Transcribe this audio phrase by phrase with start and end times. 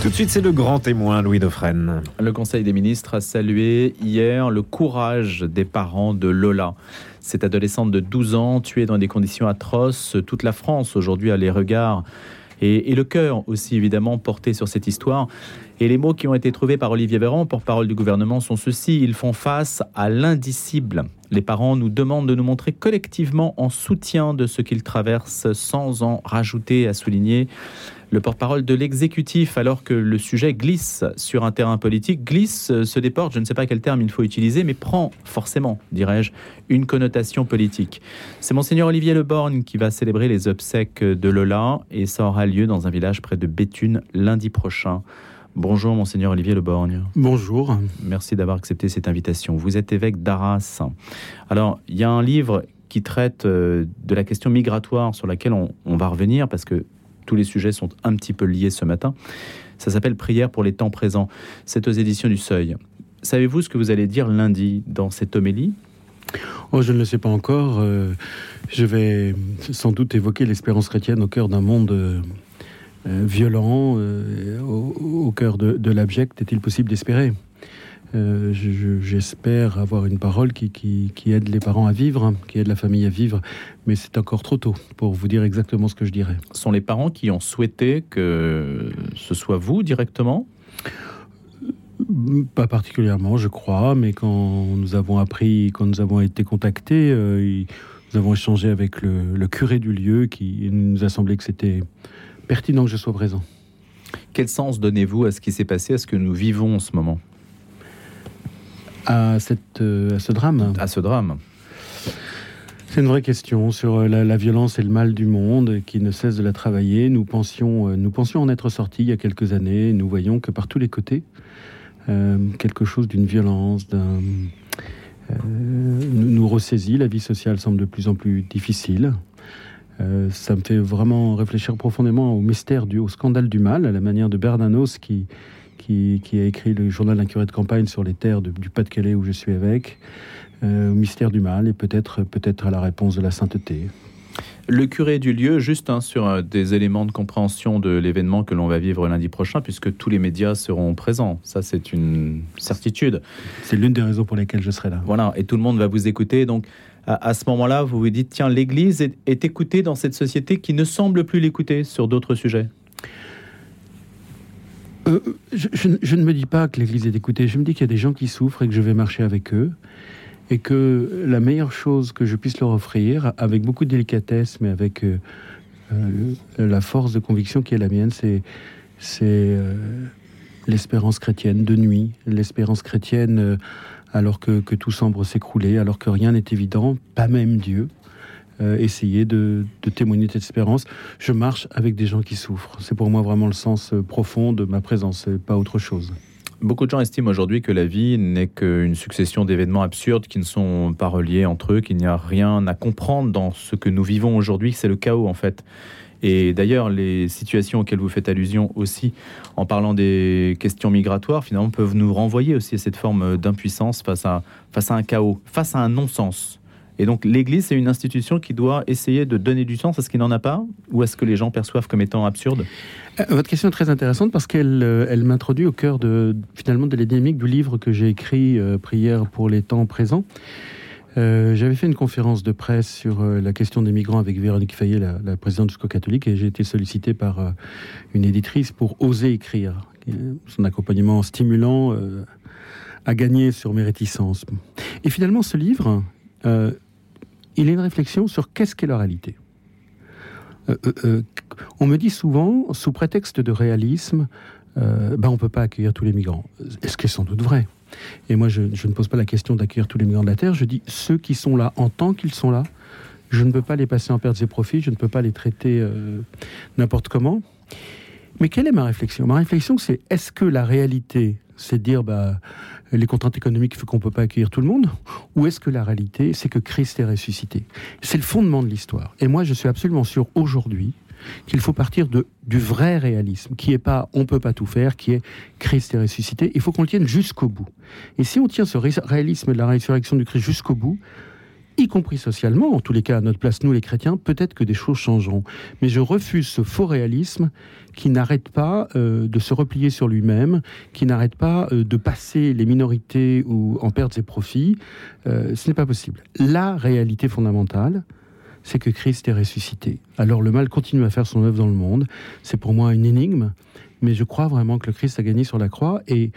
[0.00, 2.02] Tout de suite, c'est le grand témoin, Louis Dauphren.
[2.20, 6.74] Le Conseil des ministres a salué hier le courage des parents de Lola.
[7.18, 11.36] Cette adolescente de 12 ans, tuée dans des conditions atroces, toute la France aujourd'hui a
[11.36, 12.04] les regards
[12.60, 15.28] et, le cœur aussi évidemment porté sur cette histoire.
[15.80, 19.00] Et les mots qui ont été trouvés par Olivier Véran, porte-parole du gouvernement, sont ceux-ci.
[19.00, 21.04] Ils font face à l'indicible.
[21.30, 26.02] Les parents nous demandent de nous montrer collectivement en soutien de ce qu'ils traversent sans
[26.02, 27.48] en rajouter à souligner
[28.10, 32.84] le porte-parole de l'exécutif, alors que le sujet glisse sur un terrain politique, glisse, euh,
[32.84, 36.32] se déporte, je ne sais pas quel terme il faut utiliser, mais prend forcément, dirais-je,
[36.68, 38.00] une connotation politique.
[38.40, 42.66] C'est monseigneur Olivier Leborgne qui va célébrer les obsèques de Lola et ça aura lieu
[42.66, 45.02] dans un village près de Béthune lundi prochain.
[45.56, 47.02] Bonjour monseigneur Olivier Leborgne.
[47.16, 47.76] Bonjour.
[48.02, 49.56] Merci d'avoir accepté cette invitation.
[49.56, 50.82] Vous êtes évêque d'Arras.
[51.50, 55.52] Alors, il y a un livre qui traite euh, de la question migratoire sur laquelle
[55.52, 56.86] on, on va revenir parce que
[57.28, 59.14] tous les sujets sont un petit peu liés ce matin.
[59.76, 61.28] Ça s'appelle Prière pour les temps présents.
[61.66, 62.76] C'est aux éditions du Seuil.
[63.22, 65.72] Savez-vous ce que vous allez dire lundi dans cette homélie?
[66.72, 67.78] Oh, je ne le sais pas encore.
[67.80, 68.14] Euh,
[68.70, 69.34] je vais
[69.70, 72.20] sans doute évoquer l'espérance chrétienne au cœur d'un monde euh,
[73.06, 73.98] euh, violent,
[74.66, 76.40] au, cœur de, de l'abject.
[76.40, 77.32] Est-il possible d'espérer?
[78.14, 78.52] Euh,
[79.00, 83.10] j'espère avoir une parole qui, aide les parents à vivre, qui aide la famille à
[83.10, 83.42] vivre,
[83.86, 86.36] mais c'est encore trop tôt pour vous dire exactement ce que je dirais.
[86.52, 90.46] Ce sont les parents qui ont souhaité que ce soit vous directement?
[92.54, 97.64] Pas particulièrement, je crois, mais quand nous avons appris, quand nous avons été contactés, euh,
[98.12, 101.80] nous avons échangé avec le, le, curé du lieu qui nous a semblé que c'était
[102.46, 103.42] pertinent que je sois présent.
[104.32, 106.94] Quel sens donnez-vous à ce qui s'est passé, à ce que nous vivons en ce
[106.94, 107.20] moment?
[109.08, 111.38] À, cette, euh, à ce drame À ce drame.
[112.86, 116.10] C'est une vraie question sur euh, la, violence et le mal du monde qui ne
[116.10, 117.08] cesse de la travailler.
[117.08, 119.92] Nous pensions, euh, nous pensions en être sortis il y a quelques années.
[119.92, 121.22] Nous voyons que par tous les côtés,
[122.58, 124.22] quelque chose d'une violence, d'un,
[125.46, 126.96] nous, ressaisit.
[126.96, 129.12] La vie sociale semble de plus en plus difficile.
[130.30, 134.00] ça me fait vraiment réfléchir profondément au mystère du, au scandale du mal, à la
[134.00, 135.26] manière de Bernanos qui,
[135.78, 139.24] qui, a écrit le journal d'un curé de campagne sur les terres du Pas-de-Calais où
[139.24, 139.98] je suis évêque,
[140.62, 143.86] euh, au mystère du mal et peut-être peut-être à la réponse de la sainteté.
[144.66, 148.54] Le curé du lieu, juste hein, sur euh, des éléments de compréhension de l'événement que
[148.54, 151.40] l'on va vivre lundi prochain, puisque tous les médias seront présents.
[151.42, 153.22] Ça, c'est une certitude.
[153.62, 155.00] C'est l'une des raisons pour lesquelles je serai là.
[155.06, 156.44] Voilà, et tout le monde va vous écouter.
[156.44, 156.66] Donc,
[157.06, 160.74] à, ce moment-là, vous vous dites, tiens, l'Église est, est écoutée dans cette société qui
[160.74, 162.68] ne semble plus l'écouter sur d'autres sujets.
[165.08, 165.20] Euh,
[165.52, 167.48] je, ne me dis pas que l'Église est écoutée.
[167.48, 169.22] Je me dis qu'il y a des gens qui souffrent et que je vais marcher
[169.22, 169.72] avec eux.
[170.50, 174.70] Et que la meilleure chose que je puisse leur offrir, avec beaucoup de délicatesse, mais
[174.70, 175.18] avec euh,
[175.92, 178.42] euh, la force de conviction qui est la mienne, c'est,
[180.66, 183.58] l'espérance chrétienne de nuit, l'espérance chrétienne
[184.12, 187.88] alors que tout semble s'écrouler, alors que rien n'est évident, pas même Dieu.
[188.60, 189.64] Euh, essayer de,
[189.94, 190.84] témoigner de cette espérance.
[191.20, 192.76] Je marche avec des gens qui souffrent.
[192.80, 196.12] C'est pour moi vraiment le sens euh, profond de ma présence, pas autre chose.
[196.60, 200.44] Beaucoup de gens estiment aujourd'hui que la vie n'est qu'une succession d'événements absurdes qui ne
[200.44, 204.02] sont pas reliés entre eux, qu'il n'y a rien à comprendre dans ce que nous
[204.02, 205.62] vivons aujourd'hui, c'est le chaos en fait.
[206.24, 209.12] Et d'ailleurs, les situations auxquelles vous faites allusion aussi,
[209.54, 214.26] en parlant des questions migratoires, finalement, peuvent nous renvoyer aussi à cette forme d'impuissance face
[214.26, 214.42] à,
[214.72, 216.58] face à un chaos, face à un non-sens.
[216.98, 220.10] Et donc l'Église, c'est une institution qui doit essayer de donner du sens à ce
[220.10, 222.64] qui n'en a pas ou à ce que les gens perçoivent comme étant absurde?
[223.20, 226.86] Euh, Votre question est très intéressante parce qu'elle euh, elle m'introduit au cœur de, finalement
[226.86, 230.24] de la dynamique du livre que j'ai écrit, euh, Prière pour les temps présents.
[231.16, 235.36] J'avais fait une conférence de presse sur la question des migrants avec Véronique Fayet, la,
[235.36, 237.54] présidente du SCO catholique, et j'ai été sollicité par
[238.14, 239.80] une éditrice pour oser écrire.
[240.46, 241.92] Son accompagnement stimulant
[243.04, 244.44] a gagné sur mes réticences.
[245.02, 246.04] Et finalement, ce livre,
[247.58, 249.36] il est une réflexion sur qu'est-ce qu'est la réalité.
[250.68, 251.22] Euh, euh, euh,
[251.80, 254.28] on me dit souvent, sous prétexte de réalisme,
[254.76, 256.44] ben on ne peut pas accueillir tous les migrants.
[256.82, 257.66] Est-ce que c'est sans doute vrai?
[258.28, 260.54] Et moi, je, ne pose pas la question d'accueillir tous les migrants de la Terre,
[260.54, 262.62] je dis ceux qui sont là en tant qu'ils sont là,
[263.30, 265.32] je ne peux pas les passer en pertes et profits, je ne peux pas les
[265.32, 265.84] traiter
[266.76, 267.42] n'importe comment.
[268.38, 269.26] Mais quelle est ma réflexion?
[269.26, 272.40] Ma réflexion, c'est est-ce que la réalité, c'est de dire bah,
[272.92, 274.88] les contraintes économiques font qu'on ne peut pas accueillir tout le monde
[275.36, 277.64] Ou est-ce que la réalité, c'est que Christ est ressuscité?
[278.00, 279.14] C'est le fondement de l'histoire.
[279.20, 280.94] Et moi, je suis absolument sûr aujourd'hui
[281.46, 285.12] qu'il faut partir du vrai réalisme, qui est pas on peut pas tout faire, qui
[285.12, 285.22] est
[285.58, 286.52] Christ est ressuscité.
[286.54, 287.68] Il faut qu'on le tienne jusqu'au bout.
[288.18, 290.98] Et si on tient ce réalisme de la résurrection du Christ jusqu'au bout,
[291.78, 294.64] y compris socialement, en tous les cas à notre place, nous les chrétiens, peut-être que
[294.64, 295.44] des choses changeront.
[295.80, 297.50] Mais je refuse ce faux réalisme
[297.94, 302.52] qui n'arrête pas euh, de se replier sur lui-même, qui n'arrête pas euh, de passer
[302.54, 304.76] les minorités ou en perdre ses profits.
[305.26, 306.22] Euh, ce n'est pas possible.
[306.38, 308.04] La réalité fondamentale,
[308.62, 309.98] c'est que Christ est ressuscité.
[310.16, 312.06] Alors le mal continue à faire son œuvre dans le monde.
[312.42, 313.52] C'est pour moi une énigme,
[314.02, 316.30] mais je crois vraiment que le Christ a gagné sur la croix et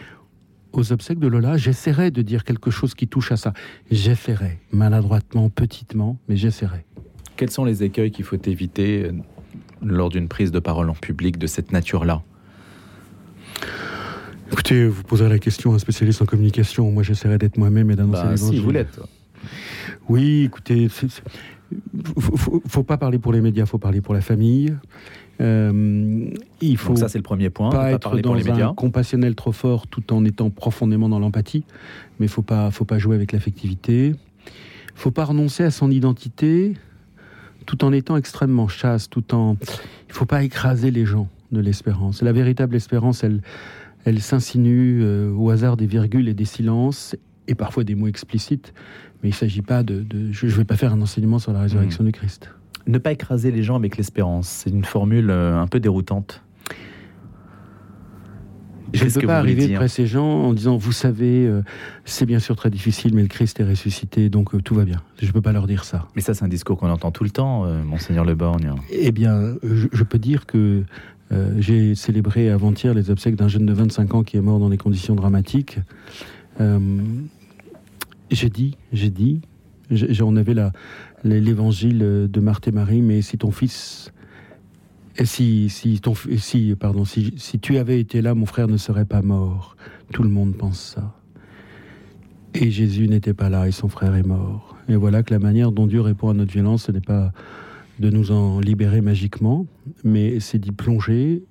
[0.72, 3.52] aux obsèques de Lola, j'essaierai de dire quelque chose qui touche à ça.
[3.90, 6.84] J'essaierai, maladroitement, petitement, mais j'essaierai.
[7.36, 9.12] Quels sont les écueils qu'il faut éviter euh,
[9.82, 12.22] lors d'une prise de parole en public de cette nature-là?
[14.50, 16.90] Écoutez, vous poserez la question à un spécialiste en communication.
[16.90, 19.00] Moi, j'essaierai d'être moi-même et d'annoncer bah, Si vous l'êtes.
[20.08, 24.76] Oui, écoutez, faut, faut, pas parler pour les médias, faut parler pour la famille.
[25.42, 26.30] Euh,
[26.60, 27.70] il faut Donc ça c'est le premier point.
[27.70, 31.64] Pas, être dans un compassionnel trop fort tout en étant profondément dans l'empathie,
[32.20, 34.14] mais faut pas faut pas jouer avec l'affectivité.
[34.94, 36.74] Faut pas renoncer à son identité
[37.66, 39.56] tout en étant extrêmement chaste, tout en
[40.08, 42.22] il faut pas écraser les gens de l'espérance.
[42.22, 43.40] La véritable espérance, elle
[44.04, 47.16] elle s'insinue euh, au hasard des virgules et des silences
[47.48, 48.74] et parfois des mots explicites,
[49.22, 51.60] mais il ne s'agit pas de, Je ne vais pas faire un enseignement sur la
[51.60, 52.06] résurrection mmh.
[52.06, 52.50] du Christ.
[52.86, 56.42] Ne pas écraser les gens avec l'espérance, c'est une formule euh, un peu déroutante.
[58.92, 61.62] Je ne peux pas arriver près ces gens en disant, vous savez, euh,
[62.04, 65.00] c'est bien sûr très difficile, mais le Christ est ressuscité, donc euh, tout va bien.
[65.18, 66.08] Je ne peux pas leur dire ça.
[66.14, 68.74] Mais ça, c'est un discours qu'on entend tout le temps, monseigneur Le Borgne.
[68.90, 70.82] Eh bien, je, peux dire que
[71.56, 74.76] j'ai célébré avant-hier les obsèques d'un jeune de 25 ans qui est mort dans des
[74.76, 75.78] conditions dramatiques.
[78.30, 79.40] j'ai dit, j'ai dit,
[80.20, 80.54] on avait
[81.24, 84.12] l'évangile de Marthe et Marie, mais si ton fils,
[85.18, 86.00] et si, si,
[86.38, 89.76] si, pardon, si, si tu avais été là, mon frère ne serait pas mort.
[90.12, 91.14] Tout le monde pense ça.
[92.54, 94.76] Et Jésus n'était pas là et son frère est mort.
[94.88, 97.32] Et voilà que la manière dont Dieu répond à notre violence, ce n'est pas
[97.98, 99.66] de nous en libérer magiquement,
[100.02, 101.42] mais c'est d'y plonger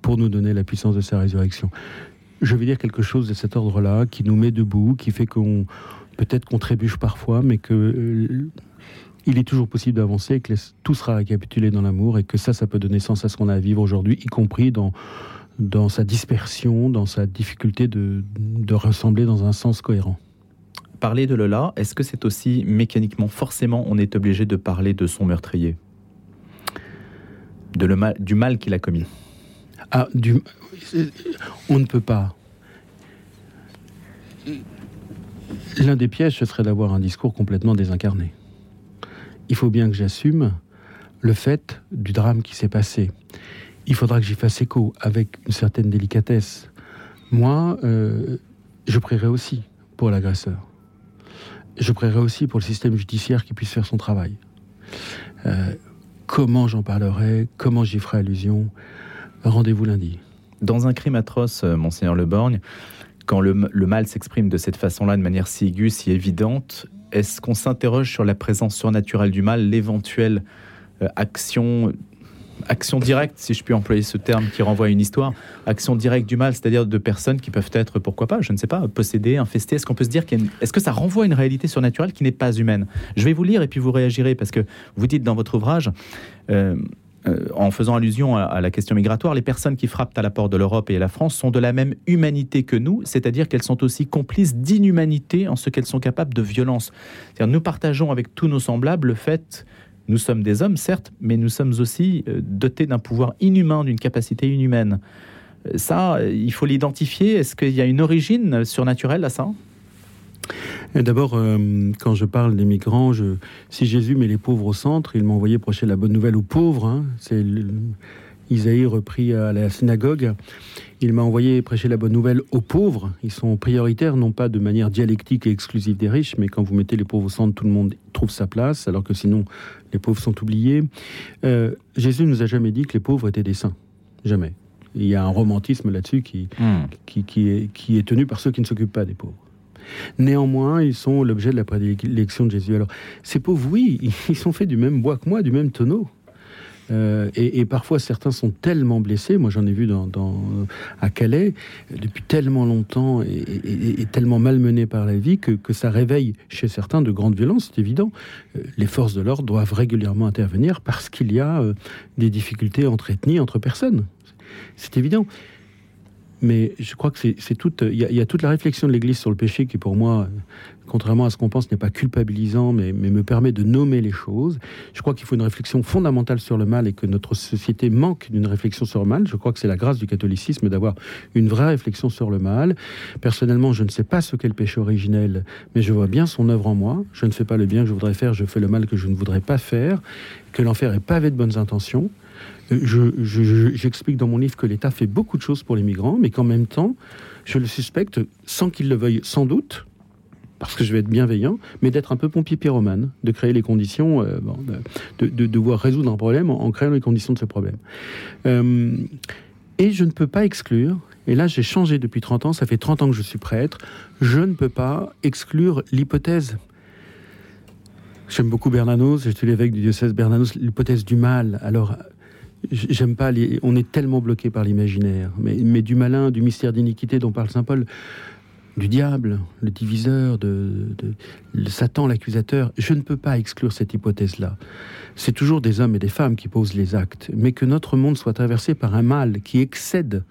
[0.00, 1.70] pour nous donner la puissance de sa résurrection.
[2.40, 5.66] Je vais dire quelque chose de cet ordre-là qui nous met debout, qui fait qu'on
[6.16, 8.50] peut-être qu'on trébuche parfois, mais que euh,
[9.26, 12.66] il est toujours possible d'avancer, que tout sera récapitulé dans l'amour et que ça, ça
[12.66, 14.92] peut donner sens à ce qu'on a à vivre aujourd'hui, y compris dans,
[15.58, 20.18] dans sa dispersion, dans sa difficulté de, de ressembler dans un sens cohérent.
[21.00, 25.06] Parler de Lola, est-ce que c'est aussi mécaniquement, forcément, on est obligé de parler de
[25.06, 25.76] son meurtrier?
[27.76, 29.04] De le mal, Du mal qu'il a commis?
[29.90, 30.42] Ah, du,
[31.68, 32.34] On ne peut pas.
[35.78, 38.32] L'un des pièges, ce serait d'avoir un discours complètement désincarné.
[39.52, 40.54] Il faut bien que j'assume
[41.20, 43.10] le fait du drame qui s'est passé.
[43.86, 46.70] Il faudra que j'y fasse écho avec une certaine délicatesse.
[47.32, 48.38] Moi, euh,
[48.88, 49.64] je prierai aussi
[49.98, 50.66] pour l'agresseur.
[51.76, 54.38] Je prierai aussi pour le système judiciaire qui puisse faire son travail.
[55.44, 55.74] Euh,
[56.26, 58.70] comment j'en parlerai Comment j'y ferai allusion
[59.44, 60.18] Rendez-vous lundi.
[60.62, 62.60] Dans un crime atroce, euh, monseigneur Le Borgne,
[63.26, 67.54] quand le, mal s'exprime de cette façon-là, de manière si aiguë, si évidente, est-ce qu'on
[67.54, 70.42] s'interroge sur la présence surnaturelle du mal, l'éventuelle
[71.02, 71.92] euh, action
[72.68, 75.32] action directe, si je puis employer ce terme qui renvoie à une histoire,
[75.66, 78.66] action directe du mal, c'est-à-dire de personnes qui peuvent être, pourquoi pas, je ne sais
[78.66, 79.76] pas, possédées, infestées?
[79.76, 80.24] Est-ce qu'on peut se dire
[80.60, 82.86] est-ce que ça renvoie à une réalité surnaturelle qui n'est pas humaine?
[83.16, 84.64] Je vais vous lire et puis vous réagirez parce que
[84.96, 85.90] vous dites dans votre ouvrage.
[86.50, 86.76] Euh,
[87.26, 90.50] euh, en faisant allusion à, la question migratoire, les personnes qui frappent à la porte
[90.50, 93.62] de l'Europe et à la France sont de la même humanité que nous, c'est-à-dire qu'elles
[93.62, 96.92] sont aussi complices d'inhumanité en ce qu'elles sont capables de violence.
[97.40, 99.64] nous partageons avec tous nos semblables le fait,
[100.08, 104.00] nous sommes des hommes certes, mais nous sommes aussi euh, dotés d'un pouvoir inhumain, d'une
[104.00, 104.98] capacité inhumaine.
[105.66, 107.36] Euh, ça, il faut l'identifier.
[107.36, 109.48] Est-ce qu'il y a une origine surnaturelle à ça?
[110.94, 113.36] D'abord, euh, quand je parle des migrants, je,
[113.70, 116.42] si Jésus met les pauvres au centre, il m'a envoyé prêcher la bonne nouvelle aux
[116.42, 116.86] pauvres.
[116.86, 117.04] Hein.
[117.18, 117.44] c'est
[118.50, 120.34] Isaïe repris à la synagogue.
[121.00, 123.12] Il m'a envoyé prêcher la bonne nouvelle aux pauvres.
[123.22, 126.74] Ils sont prioritaires, non pas de manière dialectique et exclusive des riches, mais quand vous
[126.74, 129.44] mettez les pauvres au centre, tout le monde trouve sa place, alors que sinon,
[129.92, 130.82] les pauvres sont oubliés.
[131.44, 133.74] Euh, Jésus ne nous a jamais dit que les pauvres étaient des saints.
[134.24, 134.52] Jamais.
[134.94, 136.82] Il y a un romantisme là-dessus qui, hmm.
[137.06, 139.41] qui, qui, est, qui est tenu par ceux qui ne s'occupent pas des pauvres.
[140.18, 142.74] Néanmoins, ils sont l'objet de la prédilection de Jésus.
[142.74, 142.88] Alors,
[143.22, 146.08] ces pauvres, oui, ils sont faits du même bois que moi, du même tonneau.
[146.90, 149.38] Euh, et, parfois, certains sont tellement blessés.
[149.38, 150.08] Moi, j'en ai vu dans,
[151.00, 151.54] à Calais
[151.90, 157.10] depuis tellement longtemps et, tellement malmenés par la vie que, ça réveille chez certains de
[157.10, 157.70] grandes violences.
[157.72, 158.12] C'est évident.
[158.56, 161.72] Euh, les forces de l'ordre doivent régulièrement intervenir parce qu'il y a euh,
[162.18, 164.04] des difficultés entre ethnies, entre personnes.
[164.76, 165.26] C'est évident.
[166.42, 167.82] Mais je crois que c'est toute.
[167.82, 170.28] Il y, a toute la réflexion de l'Église sur le péché qui, pour moi,
[170.88, 174.10] contrairement à ce qu'on pense, n'est pas culpabilisant, mais, mais, me permet de nommer les
[174.10, 174.58] choses.
[174.92, 178.28] Je crois qu'il faut une réflexion fondamentale sur le mal et que notre société manque
[178.32, 179.28] d'une réflexion sur le mal.
[179.28, 180.96] Je crois que c'est la grâce du catholicisme d'avoir
[181.36, 182.74] une vraie réflexion sur le mal.
[183.20, 185.44] Personnellement, je ne sais pas ce qu'est le péché originel,
[185.76, 187.04] mais je vois bien son œuvre en moi.
[187.12, 188.96] Je ne fais pas le bien que je voudrais faire, je fais le mal que
[188.96, 190.02] je ne voudrais pas faire,
[190.50, 192.10] que l'enfer est pavé de bonnes intentions
[192.70, 196.44] J'explique dans mon livre que l'État fait beaucoup de choses pour les migrants, mais qu'en
[196.44, 196.96] même temps,
[197.44, 199.86] je le suspecte, sans qu'il le veuille sans doute,
[200.58, 203.62] parce que je vais être bienveillant, mais d'être un peu pompier pyromane, de créer les
[203.62, 204.38] conditions, euh,
[205.18, 207.76] de, devoir résoudre un problème en, créant les conditions de ce problème.
[208.46, 208.96] Euh,
[209.78, 212.78] et je ne peux pas exclure, et là j'ai changé depuis 30 ans, ça fait
[212.78, 213.78] 30 ans que je suis prêtre,
[214.20, 216.56] je ne peux pas exclure l'hypothèse
[218.34, 221.58] J'aime beaucoup Bernanos, j'étais l'évêque du diocèse Bernanos, l'hypothèse du mal.
[221.62, 221.98] Alors,
[222.70, 223.58] J'aime pas les.
[223.62, 227.64] On est tellement bloqué par l'imaginaire, mais, du malin, du mystère d'iniquité dont parle saint
[227.64, 227.86] Paul,
[228.76, 230.94] du diable, le diviseur, de,
[231.66, 232.72] Satan, l'accusateur.
[232.78, 234.56] Je ne peux pas exclure cette hypothèse-là.
[235.16, 238.16] C'est toujours des hommes et des femmes qui posent les actes, mais que notre monde
[238.16, 240.24] soit traversé par un mal qui excède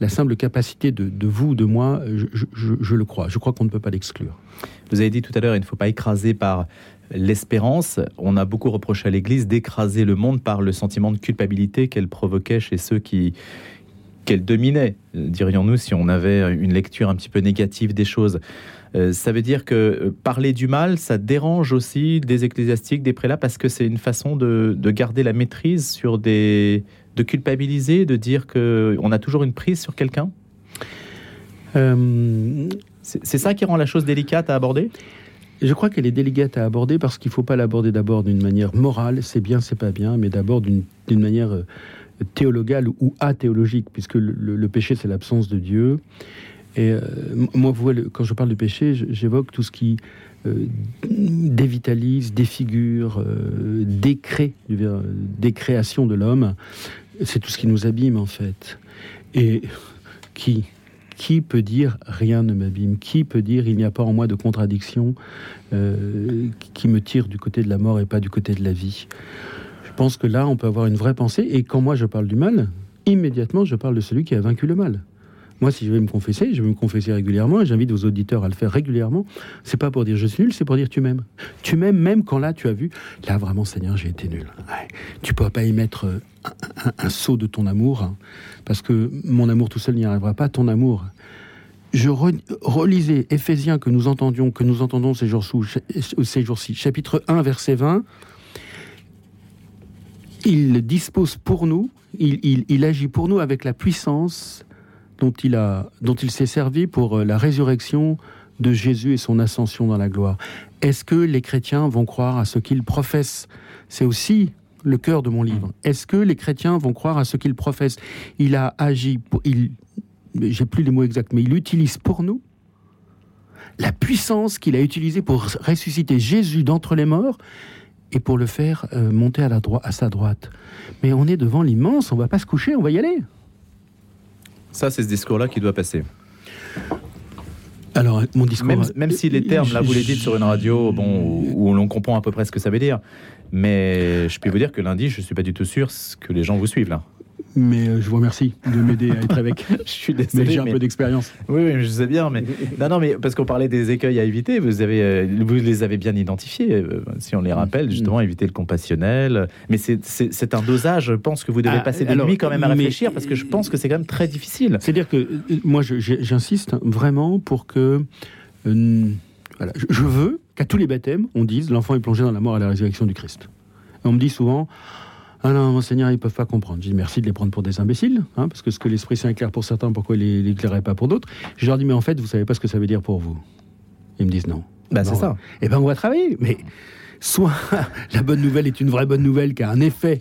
[0.00, 3.28] la simple capacité de, vous, de moi, je le crois.
[3.28, 4.38] Je crois qu'on ne peut pas l'exclure.
[4.90, 6.66] Vous avez dit tout à l'heure, il ne faut pas écraser par
[7.10, 8.00] l'espérance.
[8.18, 12.08] On a beaucoup reproché à l'Église d'écraser le monde par le sentiment de culpabilité qu'elle
[12.08, 13.34] provoquait chez ceux qui
[14.26, 18.40] qu'elle dominait, dirions-nous, si on avait une lecture un petit peu négative des choses.
[18.94, 23.12] Euh, ça veut dire que euh, parler du mal, ça dérange aussi des ecclésiastiques, des
[23.12, 26.84] prélats, parce que c'est une façon de, garder la maîtrise sur des...
[27.14, 30.30] de culpabiliser, de dire qu'on a toujours une prise sur quelqu'un?
[31.76, 32.68] Euh...
[33.02, 34.90] C'est ça qui rend la chose délicate à aborder?
[35.62, 38.42] Je crois qu'elle est délicate à aborder parce qu'il ne faut pas l'aborder d'abord d'une
[38.42, 41.64] manière morale, c'est bien, c'est pas bien, mais d'abord d'une manière euh,
[42.34, 45.98] théologale ou athéologique, puisque le, péché, c'est l'absence de Dieu.
[46.76, 47.00] Et euh,
[47.54, 49.96] moi, vous voyez, quand je parle du péché, j'évoque tout ce qui
[50.46, 50.66] euh,
[51.08, 53.24] dévitalise, défigure,
[53.82, 56.54] décrée, décréation de l'homme.
[57.24, 58.78] C'est tout ce qui nous abîme, en fait.
[59.34, 59.62] Et
[60.34, 60.64] qui
[61.16, 64.26] qui peut dire rien ne m'abîme Qui peut dire il n'y a pas en moi
[64.26, 65.14] de contradiction
[65.72, 68.72] euh, qui me tire du côté de la mort et pas du côté de la
[68.72, 69.08] vie
[69.84, 71.42] Je pense que là, on peut avoir une vraie pensée.
[71.42, 72.68] Et quand moi je parle du mal,
[73.06, 75.00] immédiatement je parle de celui qui a vaincu le mal.
[75.60, 78.44] Moi, si je vais me confesser, je vais me confesser régulièrement et j'invite vos auditeurs
[78.44, 79.24] à le faire régulièrement.
[79.64, 81.24] C'est pas pour dire je suis nul, c'est pour dire tu m'aimes.
[81.62, 82.90] Tu m'aimes même quand là tu as vu,
[83.26, 84.46] là vraiment Seigneur, j'ai été nul.
[85.22, 86.18] Tu peux pas y mettre euh,
[86.98, 88.16] un, saut de ton amour, hein,
[88.64, 90.48] parce que mon amour tout seul n'y arrivera pas.
[90.48, 91.04] Ton amour.
[91.92, 98.04] Je relisais Éphésiens que nous entendions, que nous entendons ces jours-ci, chapitre 1, verset 20.
[100.44, 104.66] Il dispose pour nous, il, agit pour nous avec la puissance
[105.18, 108.18] dont il, a, dont il s'est servi pour euh, la résurrection
[108.60, 110.38] de Jésus et son ascension dans la gloire.
[110.82, 113.48] Est-ce que les chrétiens vont croire à ce qu'ils professent
[113.88, 115.72] C'est aussi le cœur de mon livre.
[115.84, 117.96] Est-ce que les chrétiens vont croire à ce qu'ils professent
[118.38, 119.72] Il a agi, il,
[120.40, 122.40] j'ai plus les mots exacts, mais il utilise pour nous
[123.78, 127.36] la puissance qu'il a utilisée pour ressusciter Jésus d'entre les morts
[128.12, 130.50] et pour le faire euh, monter à, la à sa droite.
[131.02, 133.22] Mais on est devant l'immense, on va pas se coucher, on va y aller.
[134.72, 136.02] Ça, c'est ce discours-là qui doit passer.
[137.94, 138.68] Alors, mon discours.
[138.94, 142.16] Même, si les termes, là, vous les dites sur une radio, bon, où, l'on comprend
[142.16, 143.00] à peu près ce que ça veut dire.
[143.52, 145.88] Mais je peux vous dire que lundi, je ne suis pas du tout sûr
[146.20, 147.02] que les gens vous suivent là.
[147.56, 149.64] Mais euh, je vous remercie de m'aider à être avec.
[149.86, 150.52] je suis désolé.
[150.52, 151.32] J'ai un peu d'expérience.
[151.48, 152.28] Oui, oui, je sais bien.
[152.28, 152.44] Mais
[152.78, 155.82] non, non, mais parce qu'on parlait des écueils à éviter, vous, avez, euh, vous les
[155.82, 156.74] avez bien identifiés.
[156.74, 159.48] Euh, si on les rappelle, justement, éviter le compassionnel.
[159.70, 162.64] Mais c'est un dosage, je pense que vous devez ah, passer des nuits quand même
[162.64, 164.76] à réfléchir parce que je pense que c'est quand même très difficile.
[164.80, 165.26] C'est-à-dire que
[165.64, 168.02] moi, j'insiste vraiment pour que.
[168.64, 172.56] voilà, je veux qu'à tous les baptêmes, on dise l'enfant est plongé dans la mort
[172.56, 173.48] à la résurrection du Christ.
[174.04, 174.68] on me dit souvent
[175.46, 176.82] ah non, monseigneur, ils ne peuvent pas comprendre.
[176.82, 179.16] Je dis merci de les prendre pour des imbéciles, hein, parce que ce que l'Esprit
[179.16, 181.28] Saint éclaire pour certains, pourquoi il ne l'éclairerait pas pour d'autres?
[181.56, 183.20] Je leur dis, mais en fait, vous savez pas ce que ça veut dire pour
[183.20, 183.38] vous?
[184.18, 184.64] Ils me disent non.
[184.90, 185.36] Bah, c'est ça.
[185.62, 186.36] Eh ben, on va travailler.
[186.40, 186.58] Mais
[187.20, 187.52] soit
[188.12, 190.18] la bonne nouvelle est une vraie bonne nouvelle qui a un effet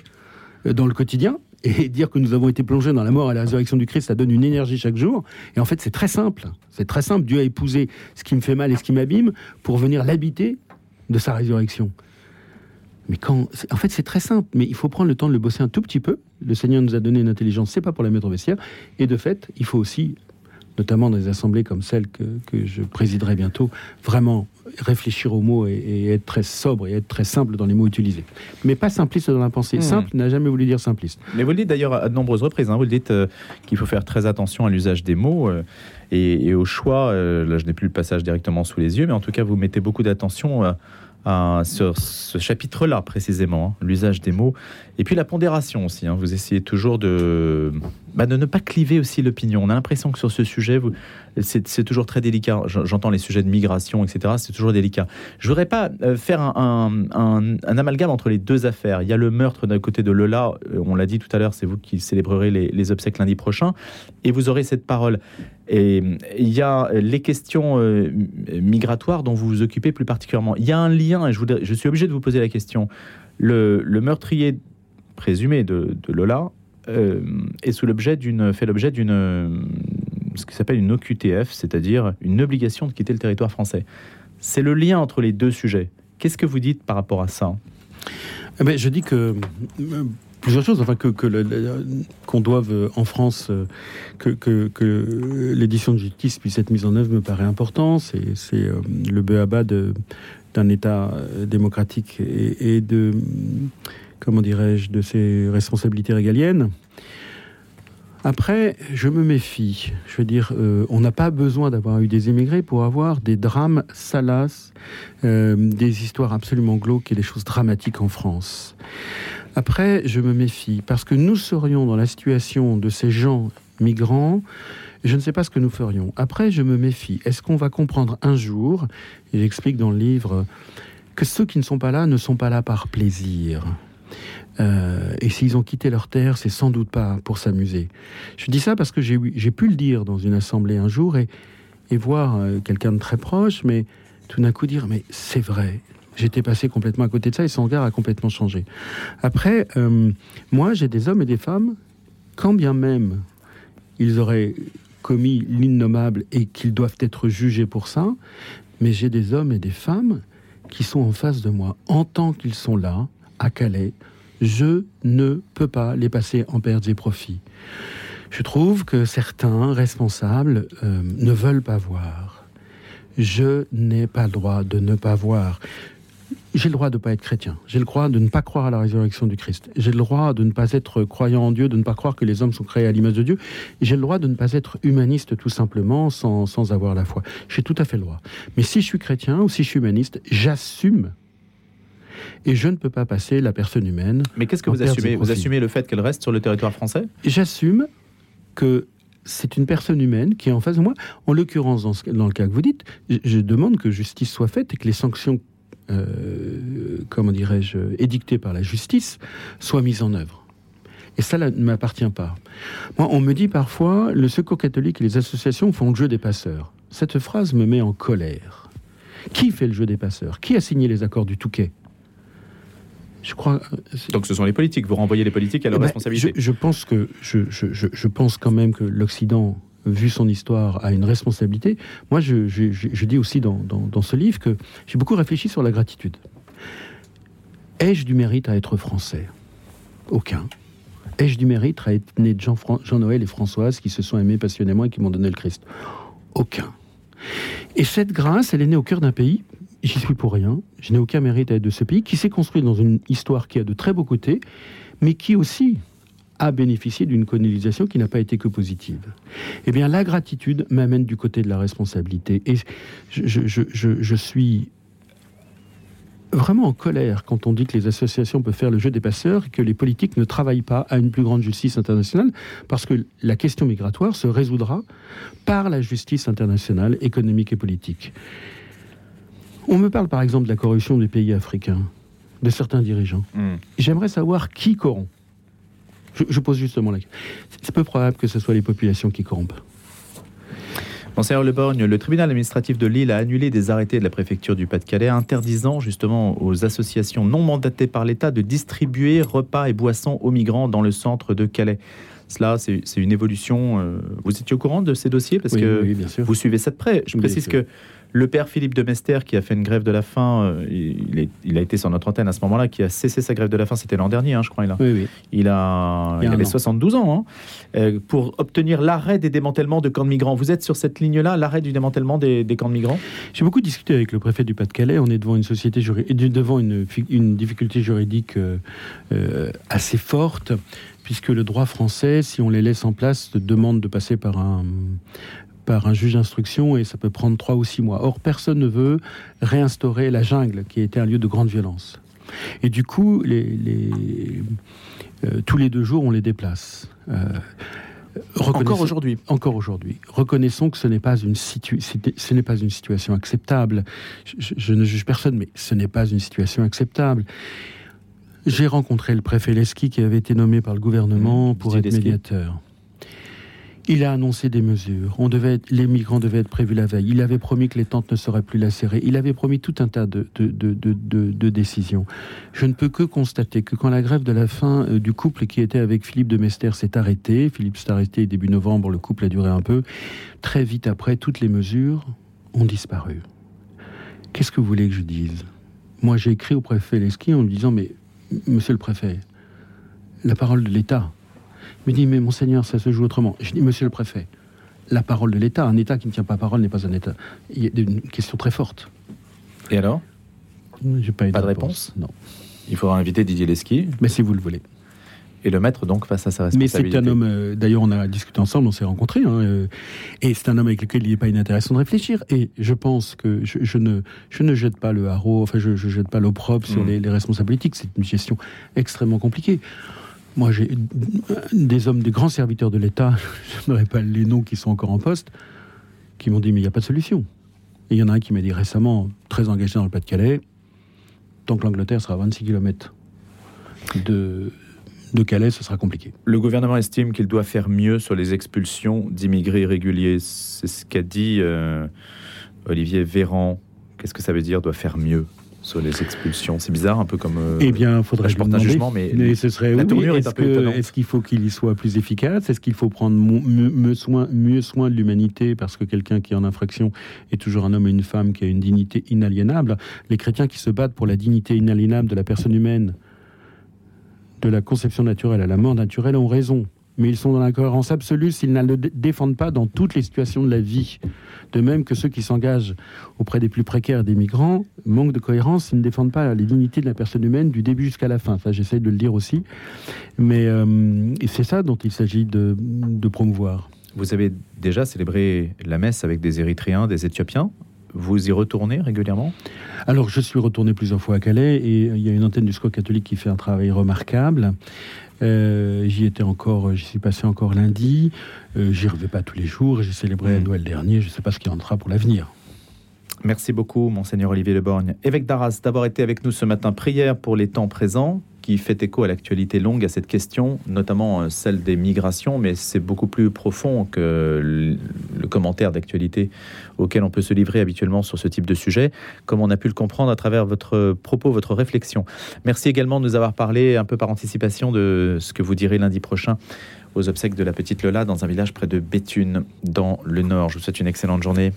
[0.66, 3.36] euh, dans le quotidien, et dire que nous avons été plongés dans la mort et
[3.36, 5.24] la résurrection du Christ, ça donne une énergie chaque jour.
[5.56, 6.50] Et en fait, c'est très simple.
[6.70, 7.26] C'est très simple.
[7.26, 9.32] Dieu a épousé ce qui me fait mal et ce qui m'abîme
[9.64, 10.58] pour venir l'habiter
[11.10, 11.92] de sa résurrection.
[13.10, 15.40] Mais quand, en fait, c'est très simple, mais il faut prendre le temps de le
[15.40, 16.18] bosser un tout petit peu.
[16.46, 18.58] Le Seigneur nous a donné une intelligence, c'est pas pour la mettre au vestiaire.
[19.00, 20.16] Et de fait, il faut aussi
[20.78, 23.70] notamment dans des assemblées comme celle que, que je présiderai bientôt,
[24.04, 24.48] vraiment
[24.80, 28.24] réfléchir aux mots et, être très sobre et être très simple dans les mots utilisés.
[28.64, 29.78] Mais pas simpliste dans la pensée.
[29.78, 29.82] Mmh.
[29.82, 31.20] Simple n'a jamais voulu dire simpliste.
[31.36, 33.28] Mais vous le dites d'ailleurs à de nombreuses reprises, hein, vous le dites euh,
[33.66, 35.64] qu'il faut faire très attention à l'usage des mots euh,
[36.12, 37.10] et, au choix.
[37.10, 39.44] Euh, là, je n'ai plus le passage directement sous les yeux, mais en tout cas,
[39.44, 40.64] vous mettez beaucoup d'attention
[41.64, 44.54] sur ce chapitre-là précisément, hein, l'usage des mots,
[44.98, 46.08] et puis la pondération aussi.
[46.08, 46.16] Hein.
[46.20, 47.74] vous essayez toujours de,
[48.14, 49.64] bah, de ne pas cliver aussi l'opinion.
[49.64, 50.80] On a l'impression que sur ce sujet,
[51.42, 52.64] c'est toujours très délicat.
[52.66, 54.36] J'entends les sujets de migration, etc.
[54.38, 55.08] C'est toujours délicat.
[55.40, 59.02] Je voudrais pas euh, faire un, amalgame entre les deux affaires.
[59.02, 61.40] Il y a le meurtre d'un côté de Lola, euh, on l'a dit tout à
[61.40, 63.74] l'heure, c'est vous qui célébrerez les, obsèques lundi prochain,
[64.24, 65.20] et vous aurez cette parole.
[65.68, 66.04] Et
[66.38, 68.12] il y a les questions euh,
[68.62, 70.56] migratoires dont vous vous occupez plus particulièrement.
[70.56, 72.88] Il y a un lien, et je, je suis obligé de vous poser la question.
[73.38, 74.60] Le, meurtrier
[75.16, 76.52] présumé de, Lola
[76.88, 79.66] est sous l'objet d'une, fait l'objet d'une
[80.38, 83.86] ce qui s'appelle une OQTF, c'est-à-dire une obligation de quitter le territoire français.
[84.40, 85.90] C'est le lien entre les deux sujets.
[86.20, 87.56] Qu'est-ce que vous dites par rapport à ça?
[88.60, 89.36] Eh ben, Je dis que
[90.46, 93.66] plusieurs choses, enfin que, qu'on doive euh, en France euh,
[94.20, 97.98] que, que, l'édition de justice puisse être mise en œuvre me paraît important.
[97.98, 98.20] C'est,
[98.54, 98.74] euh,
[99.10, 101.12] le béaba d'un État
[101.48, 103.12] démocratique et, de
[104.20, 106.70] comment dirais-je de ses responsabilités régaliennes.
[108.28, 109.94] Après, je me méfie.
[110.08, 110.52] Je veux dire,
[110.90, 114.74] on n'a pas besoin d'avoir eu des émigrés pour avoir des drames salaces,
[115.22, 118.76] des histoires absolument glauques et des choses dramatiques en France.
[119.56, 124.42] Après, je me méfie, parce que nous serions dans la situation de ces gens migrants,
[125.04, 126.12] je ne sais pas ce que nous ferions.
[126.16, 127.20] Après, je me méfie.
[127.26, 128.88] Est-ce qu'on va comprendre un jour,
[129.34, 130.48] et j'explique dans le livre,
[131.16, 133.64] que ceux qui ne sont pas là ne sont pas là par plaisir?
[134.60, 137.90] Euh, et s'ils ont quitté leur terre, c'est sans doute pas pour s'amuser.
[138.38, 141.28] Je dis ça parce que j'ai pu le dire dans une assemblée un jour et,
[141.92, 143.86] voir euh, quelqu'un de très proche, mais
[144.28, 145.82] tout d'un coup dire, mais c'est vrai,
[146.16, 148.64] J'étais passé complètement à côté de ça et son regard a complètement changé.
[149.22, 150.12] Après, euh,
[150.52, 151.76] moi, j'ai des hommes et des femmes,
[152.36, 153.22] quand bien même
[154.00, 154.56] ils auraient
[155.02, 158.08] commis l'innommable et qu'ils doivent être jugés pour ça,
[158.82, 160.22] mais j'ai des hommes et des femmes
[160.70, 161.78] qui sont en face de moi.
[161.88, 163.08] En tant qu'ils sont là,
[163.40, 163.94] à Calais,
[164.46, 167.40] je ne peux pas les passer en pertes et profits.
[168.30, 172.46] Je trouve que certains responsables euh, ne veulent pas voir.
[173.18, 175.60] Je n'ai pas le droit de ne pas voir.
[176.54, 177.58] J'ai le droit de ne pas être chrétien.
[177.68, 179.70] J'ai le droit de ne pas croire à la résurrection du Christ.
[179.76, 182.26] J'ai le droit de ne pas être croyant en Dieu, de ne pas croire que
[182.26, 183.38] les hommes sont créés à l'image de Dieu.
[183.82, 187.24] J'ai le droit de ne pas être humaniste tout simplement sans, sans avoir la foi.
[187.50, 188.22] J'ai tout à fait le droit.
[188.58, 191.12] Mais si je suis chrétien ou si je suis humaniste, j'assume
[192.46, 194.24] et je ne peux pas passer la personne humaine.
[194.38, 195.16] Mais qu'est-ce que vous assumez?
[195.16, 197.04] Vous assumez le fait qu'elle reste sur le territoire français?
[197.24, 197.88] J'assume
[198.56, 198.88] que
[199.24, 200.94] c'est une personne humaine qui est en face de moi.
[201.26, 204.74] En l'occurrence, dans, dans, le cas que vous dites, je demande que justice soit faite
[204.74, 205.40] et que les sanctions
[205.92, 209.20] euh, comment dirais-je, édictées par la justice
[209.60, 210.44] soient mises en œuvre.
[211.18, 212.36] Et ça ne m'appartient pas.
[212.98, 216.18] Moi, on me dit parfois, le secours catholique et les associations font le jeu des
[216.18, 216.74] passeurs.
[216.90, 218.70] Cette phrase me met en colère.
[219.34, 220.40] Qui fait le jeu des passeurs?
[220.40, 221.72] Qui a signé les accords du Touquet?
[223.26, 223.62] Je crois.
[223.74, 224.86] Euh, Donc ce sont les politiques.
[224.88, 226.32] Vous renvoyez les politiques à leur eh ben, responsabilité.
[226.36, 231.06] Je, pense que je, je, pense quand même que l'Occident vu son histoire, a une
[231.06, 231.78] responsabilité.
[232.10, 234.58] Moi, je, dis aussi dans, ce livre que
[234.88, 236.18] j'ai beaucoup réfléchi sur la gratitude.
[237.80, 239.28] Ai-je du mérite à être français?
[240.10, 240.48] Aucun.
[241.20, 242.42] Ai-je du mérite à être né de
[242.84, 245.64] Jean-Noël et Françoise qui se sont aimés passionnément et qui m'ont donné le Christ?
[246.34, 246.74] Aucun.
[247.76, 249.44] Et cette grâce, elle est née au cœur d'un pays.
[249.86, 250.62] J'y suis pour rien.
[250.80, 253.48] Je n'ai aucun mérite à être de ce pays qui s'est construit dans une histoire
[253.48, 254.42] qui a de très beaux côtés,
[255.00, 255.78] mais qui aussi
[256.40, 259.14] a bénéficié d'une colonisation qui n'a pas été que positive.
[259.68, 262.42] Eh bien, la gratitude m'amène du côté de la responsabilité.
[262.48, 262.56] Et
[263.12, 264.70] je, suis
[266.32, 269.52] vraiment en colère quand on dit que les associations peuvent faire le jeu des passeurs
[269.52, 272.32] que les politiques ne travaillent pas à une plus grande justice internationale,
[272.68, 274.82] parce que la question migratoire se résoudra
[275.46, 278.14] par la justice internationale économique et politique.
[279.68, 281.82] On me parle par exemple de la corruption des pays africains,
[282.44, 283.24] de certains dirigeants.
[283.34, 283.56] Hmm.
[283.78, 285.10] J'aimerais savoir qui corrompt.
[286.30, 287.18] Je, pose justement la question.
[287.62, 289.60] C'est peu probable que ce soit les populations qui corrompent.
[291.18, 294.56] Monseigneur Le Borgne, le tribunal administratif de Lille a annulé des arrêtés de la préfecture
[294.56, 300.20] du Pas-de-Calais interdisant justement aux associations non mandatées par l'État de distribuer repas et boissons
[300.22, 301.80] aux migrants dans le centre de Calais.
[302.28, 303.80] Cela, c'est une évolution.
[303.80, 305.40] Euh, vous étiez au courant de ces dossiers?
[305.40, 307.04] Parce que vous suivez ça de près.
[307.08, 307.66] Je précise que
[308.16, 311.28] Le père Philippe de Mester, qui a fait une grève de la faim, euh, il,
[311.44, 313.58] il, a été sur notre antenne à ce moment-là, qui a cessé sa grève de
[313.58, 314.64] la faim, c'était l'an dernier, hein, je crois.
[314.64, 315.08] Il, a, oui, oui.
[315.34, 317.26] il, a, il, avait 72 ans, hein,
[317.76, 320.34] euh, pour obtenir l'arrêt des démantèlements de camps de migrants.
[320.34, 323.00] Vous êtes sur cette ligne-là, l'arrêt du démantèlement des, des, camps de migrants?
[323.34, 324.98] J'ai beaucoup discuté avec le préfet du Pas-de-Calais.
[324.98, 328.58] On est devant une société devant une, une difficulté juridique euh,
[329.12, 330.54] euh, assez forte
[331.04, 334.66] puisque le droit français, si on les laisse en place, demande de passer par un,
[335.66, 338.04] par un juge d'instruction et ça peut prendre trois ou six mois.
[338.04, 339.00] Or, personne ne veut
[339.42, 342.00] réinstaurer la jungle, qui été un lieu de grande violence.
[342.64, 344.44] Et du coup, les, les,
[345.24, 346.90] euh, tous les deux jours, on les déplace.
[347.10, 347.40] Euh,
[348.40, 349.18] encore aujourd'hui.
[349.28, 350.00] Encore aujourd'hui.
[350.08, 353.84] Reconnaissons que ce n'est pas une ce n'est pas une situation acceptable.
[354.38, 357.26] Je, je, ne juge personne, mais ce n'est pas une situation acceptable.
[358.46, 361.92] J'ai rencontré le préfet Leski qui avait été nommé par le gouvernement mmh, pour être
[361.92, 362.60] médiateur.
[363.88, 365.16] Il a annoncé des mesures.
[365.20, 367.06] On devait les migrants devaient être prévus la veille.
[367.10, 369.00] Il avait promis que les tentes ne seraient plus lacérées.
[369.04, 372.08] Il avait promis tout un tas de, décisions.
[372.52, 375.46] Je ne peux que constater que quand la grève de la fin euh, du couple
[375.46, 379.26] qui était avec Philippe de Mester s'est arrêtée, Philippe s'est arrêté début novembre, le couple
[379.26, 379.84] a duré un peu,
[380.42, 382.06] très vite après, toutes les mesures
[382.54, 383.22] ont disparu.
[384.34, 385.46] Qu'est-ce que vous voulez que je dise?
[386.02, 387.92] Moi, j'ai écrit au préfet Leski en lui disant, mais
[388.48, 389.20] monsieur le préfet,
[390.24, 391.12] la parole de l'État.
[391.86, 393.36] Il me dit, mais monseigneur, ça se joue autrement.
[393.40, 394.28] Je dis, monsieur le préfet,
[394.90, 397.14] la parole de l'État, un État qui ne tient pas parole n'est pas un État.
[397.50, 398.90] Il y a une question très forte.
[399.72, 400.02] Et alors?
[401.00, 401.94] J'ai pas, pas de réponse.
[401.98, 402.10] Non.
[402.70, 403.88] Il faudra inviter Didier Lesky.
[404.02, 404.62] Mais si vous le voulez
[405.46, 406.82] et le mettre donc face à sa responsabilité.
[406.82, 409.68] Mais c'est un homme, euh, d'ailleurs on a discuté ensemble, on s'est rencontrés, hein, euh,
[410.24, 412.24] et c'est un homme avec lequel il n'est pas inintéressant de réfléchir.
[412.30, 415.76] Et je pense que je, ne, je ne jette pas le haro, enfin je ne
[415.76, 416.88] jette pas l'opprobre sur mm.
[416.88, 418.38] les, les responsables politiques, c'est une gestion
[418.76, 419.60] extrêmement compliquée.
[420.38, 420.70] Moi, j'ai
[421.54, 423.16] des hommes, des grands serviteurs de l'État,
[423.66, 425.32] je n'aurais pas les noms qui sont encore en poste,
[426.18, 427.24] qui m'ont dit mais il n'y a pas de solution.
[427.90, 430.42] Il y en a un qui m'a dit récemment, très engagé dans le Pas-de-Calais,
[431.46, 432.94] tant que l'Angleterre sera à 26 km
[434.06, 434.52] de,
[435.14, 436.14] de Calais, ce sera compliqué.
[436.26, 440.18] Le gouvernement estime qu'il doit faire mieux sur les expulsions d'immigrés irréguliers.
[440.20, 441.88] C'est ce qu'a dit euh,
[442.66, 443.60] Olivier Véran.
[443.98, 445.26] Qu'est-ce que ça veut dire, doit faire mieux?
[445.66, 447.38] Sur les expulsions C'est bizarre, un peu comme.
[447.40, 450.40] Euh, eh bien, faudrait je porte un jugement, mais, mais ce serait la tournure est,
[450.40, 452.52] est Est-ce qu'il faut qu'il y soit plus efficace?
[452.52, 456.36] Est-ce qu'il faut prendre mieux, soin, mieux soin de l'humanité parce que quelqu'un qui est
[456.36, 456.92] en infraction
[457.32, 459.78] est toujours un homme et une femme qui a une dignité inaliénable?
[460.12, 462.94] Les chrétiens qui se battent pour la dignité inaliénable de la personne humaine
[464.44, 466.68] de la conception naturelle à la mort naturelle ont raison.
[466.98, 470.44] Mais ils sont dans l'incohérence absolue s'ils ne le défendent pas dans toutes les situations
[470.44, 471.00] de la vie.
[471.52, 472.76] De même que ceux qui s'engagent
[473.20, 476.82] auprès des plus précaires des migrants manquent de cohérence s'ils ne défendent pas les dignités
[476.82, 478.38] de la personne humaine du début jusqu'à la fin.
[478.40, 479.44] Ça, j'essaie de le dire aussi.
[480.18, 483.70] Mais euh, c'est ça dont il s'agit de, de promouvoir.
[483.96, 487.52] Vous avez déjà célébré la messe avec des Érythréens, des Éthiopiens.
[487.96, 489.34] Vous y retournez régulièrement?
[489.88, 492.54] Alors, je suis retourné plusieurs fois à Calais et il y a une antenne du
[492.54, 494.54] SCO catholique qui fait un travail remarquable.
[495.22, 498.12] Euh, j'y étais encore, j'y suis passé encore lundi.
[498.58, 499.82] Euh, j'y reviens pas tous les jours.
[499.82, 500.44] J'ai célébré mmh.
[500.44, 501.02] Noël dernier.
[501.02, 502.28] Je ne sais pas ce qui en sera pour l'avenir.
[503.24, 504.96] Merci beaucoup, Monseigneur Olivier Leborgne.
[505.04, 506.74] Évêque d'Arras, d'avoir été avec nous ce matin.
[506.74, 511.22] Prière pour les temps présents qui fait écho à l'actualité longue, à cette question, notamment
[511.22, 514.78] euh, celle des migrations, mais c'est beaucoup plus profond que
[515.20, 516.30] le commentaire d'actualité
[516.78, 518.92] auquel on peut se livrer habituellement sur ce type de sujet,
[519.26, 522.06] comme on a pu le comprendre à travers votre propos, votre réflexion.
[522.46, 525.80] Merci également de nous avoir parlé un peu par anticipation de ce que vous direz
[525.80, 526.38] lundi prochain
[526.94, 530.50] aux obsèques de la petite Lola dans un village près de Béthune, dans le Nord.
[530.50, 531.52] Je vous souhaite une excellente journée.